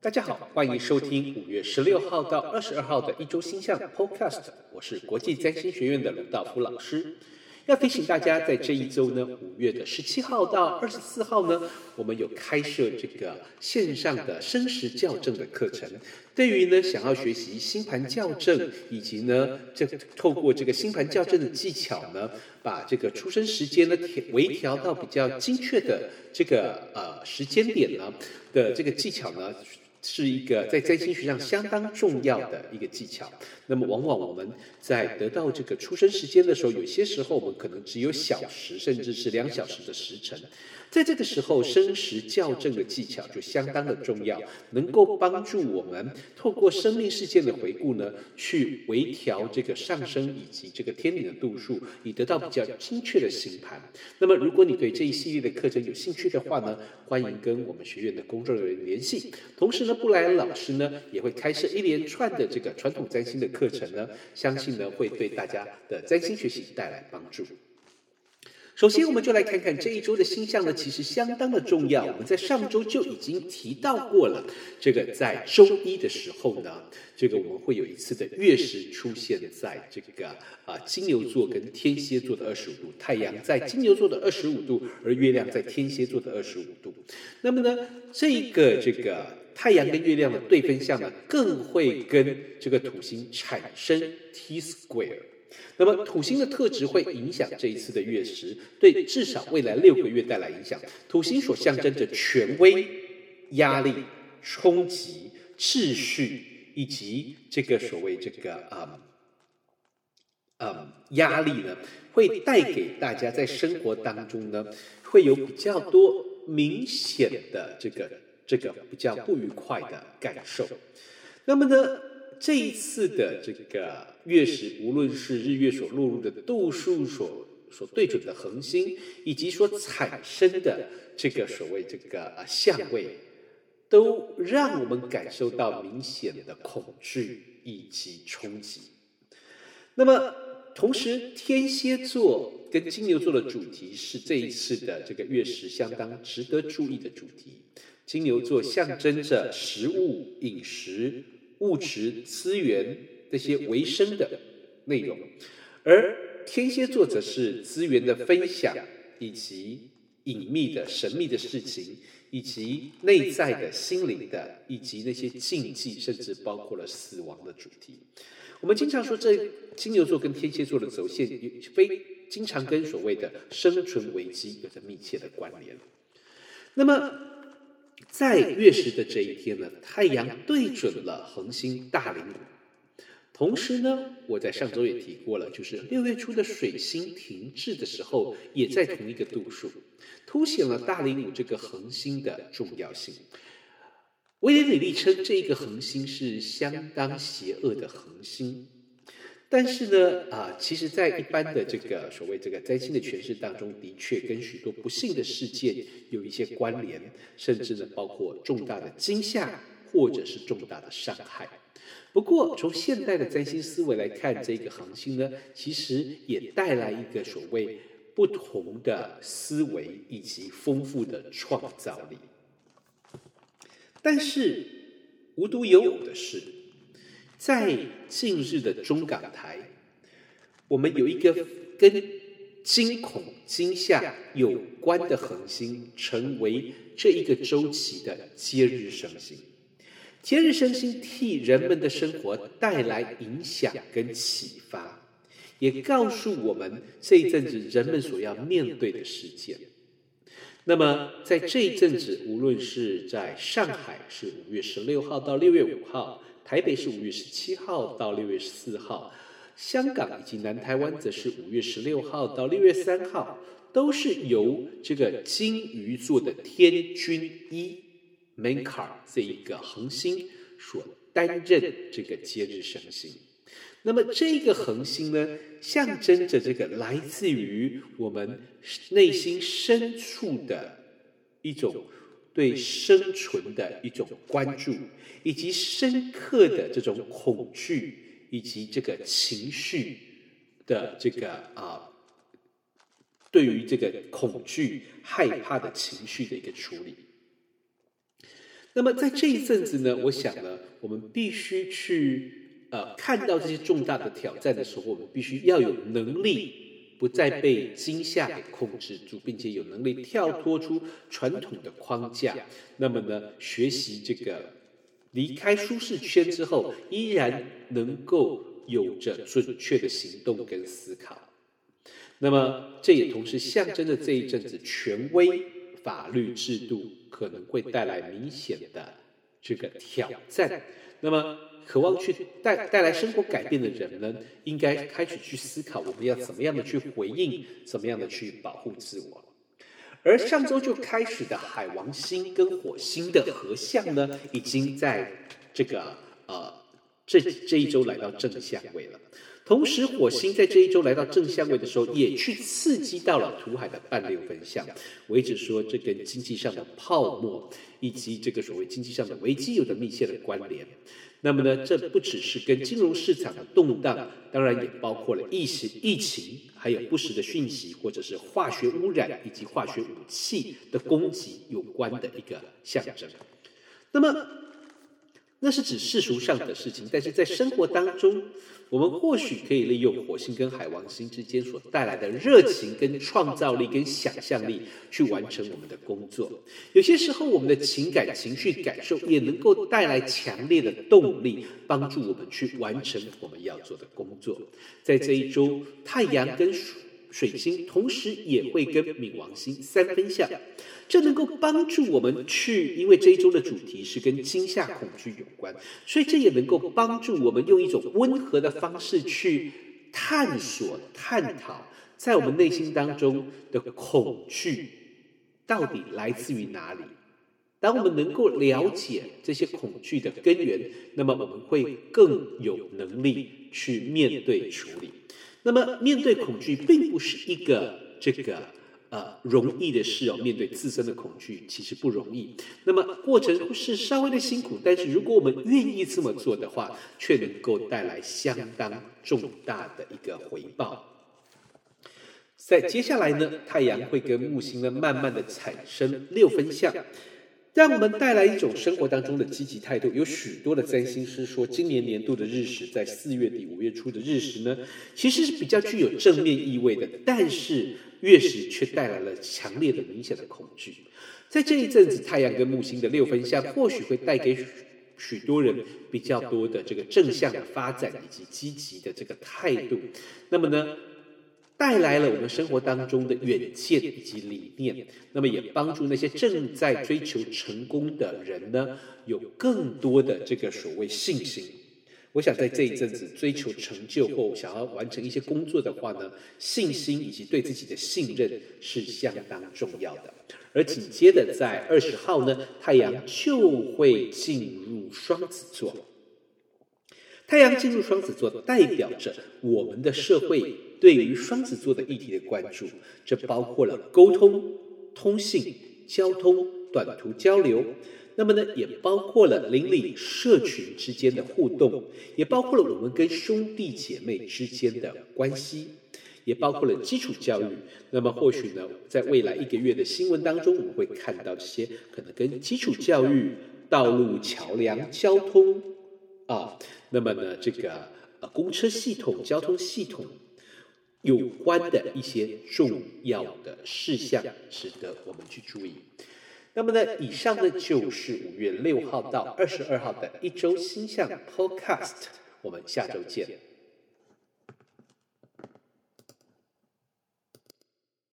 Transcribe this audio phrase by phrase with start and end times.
[0.00, 4.42] 大家好，欢迎收听五月十六号到二十二号的一周星象 Podcast。
[4.72, 7.16] 我是国际占星学院的卢道夫老师。
[7.66, 15.90] 要提醒大家，在这一周呢，五月的十七号到二十四号呢，我们有开设这个线上的生时校正的课程。
[16.32, 19.84] 对于呢，想要学习星盘校正，以及呢，这
[20.14, 22.30] 透过这个星盘校正的技巧呢，
[22.62, 28.14] 把这个出生时间呢调微调到比较精确的这个呃时间点呢
[28.52, 29.52] 的这个技巧呢。
[30.02, 33.30] 是一个在占星学上相当重要的一个技巧。
[33.66, 40.40] 那么，往往我们在得到这个出生时间的时候，有些时候我们可能只有小时，甚至是两小时的时辰。
[40.90, 53.80] 在这个时候，生时校正的技巧就相当的重要，能够帮助我们透过生命事件的回顾呢，去微调这个上升以及这个天顶的度数，以得到比较精确的星盘。
[54.18, 59.32] 那么，如果你对这一系列的课程有兴趣的话呢，欢迎跟我们学院的工作人员联系。
[59.56, 67.44] 同时呢，布莱恩老师呢也会开设一连串的这个传统占星的课程呢，相信呢会对大家的占星学习带来帮助。
[68.78, 72.06] 首先，我们就来看看这一周的星象呢，其实相当的重要。
[72.06, 74.40] 我们在上周就已经提到过了，
[74.78, 76.84] 这个在周一的时候呢，
[77.16, 80.28] 这个我们会有一次的月食出现在这个
[80.64, 86.94] 啊金牛座跟天蝎座的二十五度，太阳在金牛座的二十五度，而月亮在天蝎座的二十五度。
[87.40, 87.76] 那么呢，
[88.12, 94.00] 这个这个太阳跟月亮的对分相呢，更会跟这个土星产生
[94.32, 95.18] T square。
[95.76, 100.80] 那么土星的特质会影响这一次的月食，对至少未来六个月带来影响。
[101.08, 102.86] 土星所象征着权威、
[103.50, 103.94] 压力、
[104.42, 108.98] 冲击、秩序，以及这个所谓这个啊
[110.58, 111.76] 啊压力呢，
[112.12, 114.66] 会带给大家在生活当中呢，
[115.02, 118.10] 会有比较多明显的这个
[118.46, 120.68] 这个比较不愉快的感受。
[121.44, 121.98] 那么呢，
[122.40, 133.16] 这一次的这个月食，无论是日月所落入的度数所所对准的恒星，以及所产生的这个所谓这个相位，
[133.88, 138.82] 都让我们感受到明显的恐惧以及冲击。
[139.96, 140.34] 那么，
[140.74, 147.62] 同时天蝎座跟金牛座的主题是这一次的这个月食相当值得注意的主题。
[148.06, 151.24] 金牛座象征着食物、饮食。
[151.58, 152.96] 物质资源
[153.30, 154.40] 这些为生的
[154.84, 155.18] 内容，
[155.82, 158.76] 而天蝎座则是资源的分享，
[159.18, 159.80] 以及
[160.24, 161.96] 隐秘的神秘的事情，
[162.30, 167.94] 以及内在的心灵的，以及那些禁忌，甚至包括了死亡的主题。
[168.60, 171.28] 我们经常说，这金牛座跟天蝎座的走线，
[171.74, 175.76] 非经常跟所谓的生存危机有着密切的关联。
[176.74, 177.37] 那么。
[178.10, 183.02] 在月食的这一天呢，太阳对准了恒星大陵五，
[183.32, 189.70] 同时呢，我在上周也提过了，就是六月初的水星停滞的时候，也在同一个度数，
[190.26, 193.14] 凸显了大陵五这个恒星的重要性。
[194.40, 198.66] 威廉·李利称这一个恒星是相当邪恶的恒星。
[199.50, 205.74] 但是呢，啊，其实，在一般的这个所谓这个灾星的诠释当中，的确跟许多不幸的事件
[206.10, 207.00] 有一些关联，
[207.34, 209.58] 甚至呢，包括重大的惊吓
[209.90, 211.48] 或者是重大的伤害。
[212.12, 217.78] 不过，从现代的占星思维来看，这个恒星呢，其实也带来一个所谓
[218.14, 222.18] 不同的思维以及丰富的创造力。
[224.02, 224.66] 但是，
[225.36, 226.57] 无独有偶的是。
[227.38, 227.78] 在
[228.08, 229.58] 近日的中港台，
[230.66, 231.46] 我们有一个
[231.78, 232.02] 跟
[232.64, 239.38] 惊恐、惊吓有关的恒星，成为这一个周期的接日生星。
[240.20, 245.00] 接日生星替人们的生活带来影响跟启发，
[245.60, 249.56] 也告诉我们这一阵子人们所要面对的事件。
[250.68, 256.22] 那么，在这一阵子，无论是在上海，是五月十六号到六月五号。
[256.44, 259.10] 台北是五月十七号到六月十四号，
[259.56, 263.38] 香港以及南台湾则是五月十六号到六月三号，
[263.72, 267.78] 都是由这个金鱼座的天君一
[268.38, 270.28] Mankar 这一个恒星
[270.58, 270.82] 所
[271.14, 273.10] 担任这个节日生星。
[273.82, 278.40] 那么这个恒星呢，象征着这个来自于我们
[278.90, 280.78] 内心深处的
[281.42, 281.86] 一种。
[282.34, 284.72] 对生存的一种关注，
[285.24, 287.98] 以及深刻的这种恐惧，
[288.30, 289.98] 以及这个情绪
[290.64, 291.90] 的这个啊，
[293.32, 296.94] 对于这个恐惧、害怕的情绪的一个处理。
[298.74, 306.52] 那么在这一阵子呢，我想呢，我们必须去呃看到这些重大的挑战的时候，我们必须要有能力
[306.98, 312.36] 不再被惊吓给控制住，并且有能力跳脱出传统的框架。
[312.76, 314.52] 那么呢，学习这个
[315.12, 321.16] 离开舒适圈之后，依然能够有着准确的行动跟思考。
[322.18, 325.40] 那么，这也同时象征着这一阵子权威
[325.84, 328.92] 法律制度可能会带来明显的
[329.40, 330.60] 这个挑战。
[331.00, 331.38] 那么，
[331.68, 339.22] 渴望去带带来生活改变的人呢，应该开始去思考，我们要怎么样的去回应，怎么样的去保护自我。
[340.02, 345.12] 而上周就开始的海王星跟火星的合相呢，已经在
[345.52, 345.94] 这个
[346.24, 346.50] 呃
[347.06, 348.98] 这这一周来到正相位了。
[349.48, 354.66] 同时，火星在这一周来到正相位的时候，也去刺激到了土海的半六分相。
[355.06, 357.48] 我一直说，这跟经济上的泡沫
[357.80, 360.66] 以及这个所谓经济上的危机有着密切的关联。
[361.22, 373.08] 那么呢，这不只是跟金融市场的动荡，当然也包括了疫情、疫情，还有不实的讯息，或者是化学污染以及化学武器的攻击有关的一个象征。
[373.92, 374.26] 那么，
[375.40, 378.22] 那是指世俗上的事情，但是在生活当中，
[378.70, 386.28] 我们或许可以利用火星跟海王星之间所带来的热情、跟创造力、跟想象力，去完成我们的工作。
[386.72, 394.36] 有些时候，我们的情感、情绪、感受也能够带来强烈的动力，帮助我们去完成我们要做的工作。
[394.82, 396.52] 在这一周，太阳跟
[397.10, 400.28] 水星同时也会跟冥王星三分相，
[400.88, 405.54] 这能够帮助我们去，因为这一周的主题是跟惊吓、恐惧有关，
[405.86, 409.50] 所以这也能够帮助我们用一种温和的方式去
[409.92, 411.66] 探索、探讨，
[411.96, 414.68] 在我们内心当中的恐惧
[415.46, 416.80] 到底来自于哪里。
[417.60, 424.90] 当我们能够了解这些恐惧的根源，那么我们会更有能力去面对处理。
[425.42, 428.42] 那么，面对恐惧并不是一个这个
[428.90, 430.16] 呃容易的事哦。
[430.18, 432.34] 面对自身的恐惧，其实不容易。
[432.64, 440.84] 那么过程是稍微的辛苦，但是如果我们愿意这么做的话，却能够带来相当重大的一个回报。
[442.36, 446.74] 在接下来呢，太阳会跟木星呢慢慢的产生六分相。
[447.58, 449.90] 让我们带来一种生活当中的积极态度。
[449.92, 454.56] 有许多的占星师说，今年年度的日食在四月底五月初的日食呢，
[454.94, 456.88] 其实是比较具有正面意味的。
[457.04, 460.72] 但是月食却带来了强烈的、明显的恐惧。
[461.28, 464.38] 在这一阵子，太阳跟木星的六分相，或许会带给
[464.96, 465.52] 许多人
[465.90, 469.76] 比较多的这个正向的发展以及积极的这个态度。
[470.28, 470.76] 那么呢，
[471.58, 481.44] 带来了我们生活当中的远见以及理念，那么也帮助那些正在追求成功的人呢，有更多的这个所谓信心。
[482.12, 490.14] 我想在这一阵子追求成就或想要完成一些工作的话呢，信心以及对自己的信任是相当重要的。
[490.52, 495.74] 而紧接着在二十号呢，太阳就会进入双子座。
[497.28, 502.64] 太阳进入双子座，代表着我们的社会对于双子座的议题的关注，
[503.04, 504.54] 这包括了沟通、
[504.94, 505.54] 通信、
[505.86, 507.62] 交通、短途交流，
[508.16, 511.84] 那么呢，也包括了邻里社群之间的互动，
[512.16, 515.68] 也包括了我们跟兄弟姐妹之间的关系，
[516.24, 517.44] 也包括了基础教育。
[517.90, 523.32] 那么或许呢，在未来一个月的新闻当中，我们会看到这些可能跟基础教育、
[523.68, 525.62] 道路、桥梁、交通。
[526.28, 526.58] 啊，
[526.90, 527.88] 那么呢，这个
[528.20, 530.04] 呃，公车系统、交通系统
[531.02, 535.76] 有关的一些重要的事项，值得我们去注意。
[536.54, 542.06] 那么呢，以上呢就是五月六号到二十二号的一周星象 Podcast，
[542.42, 543.47] 我们下周见。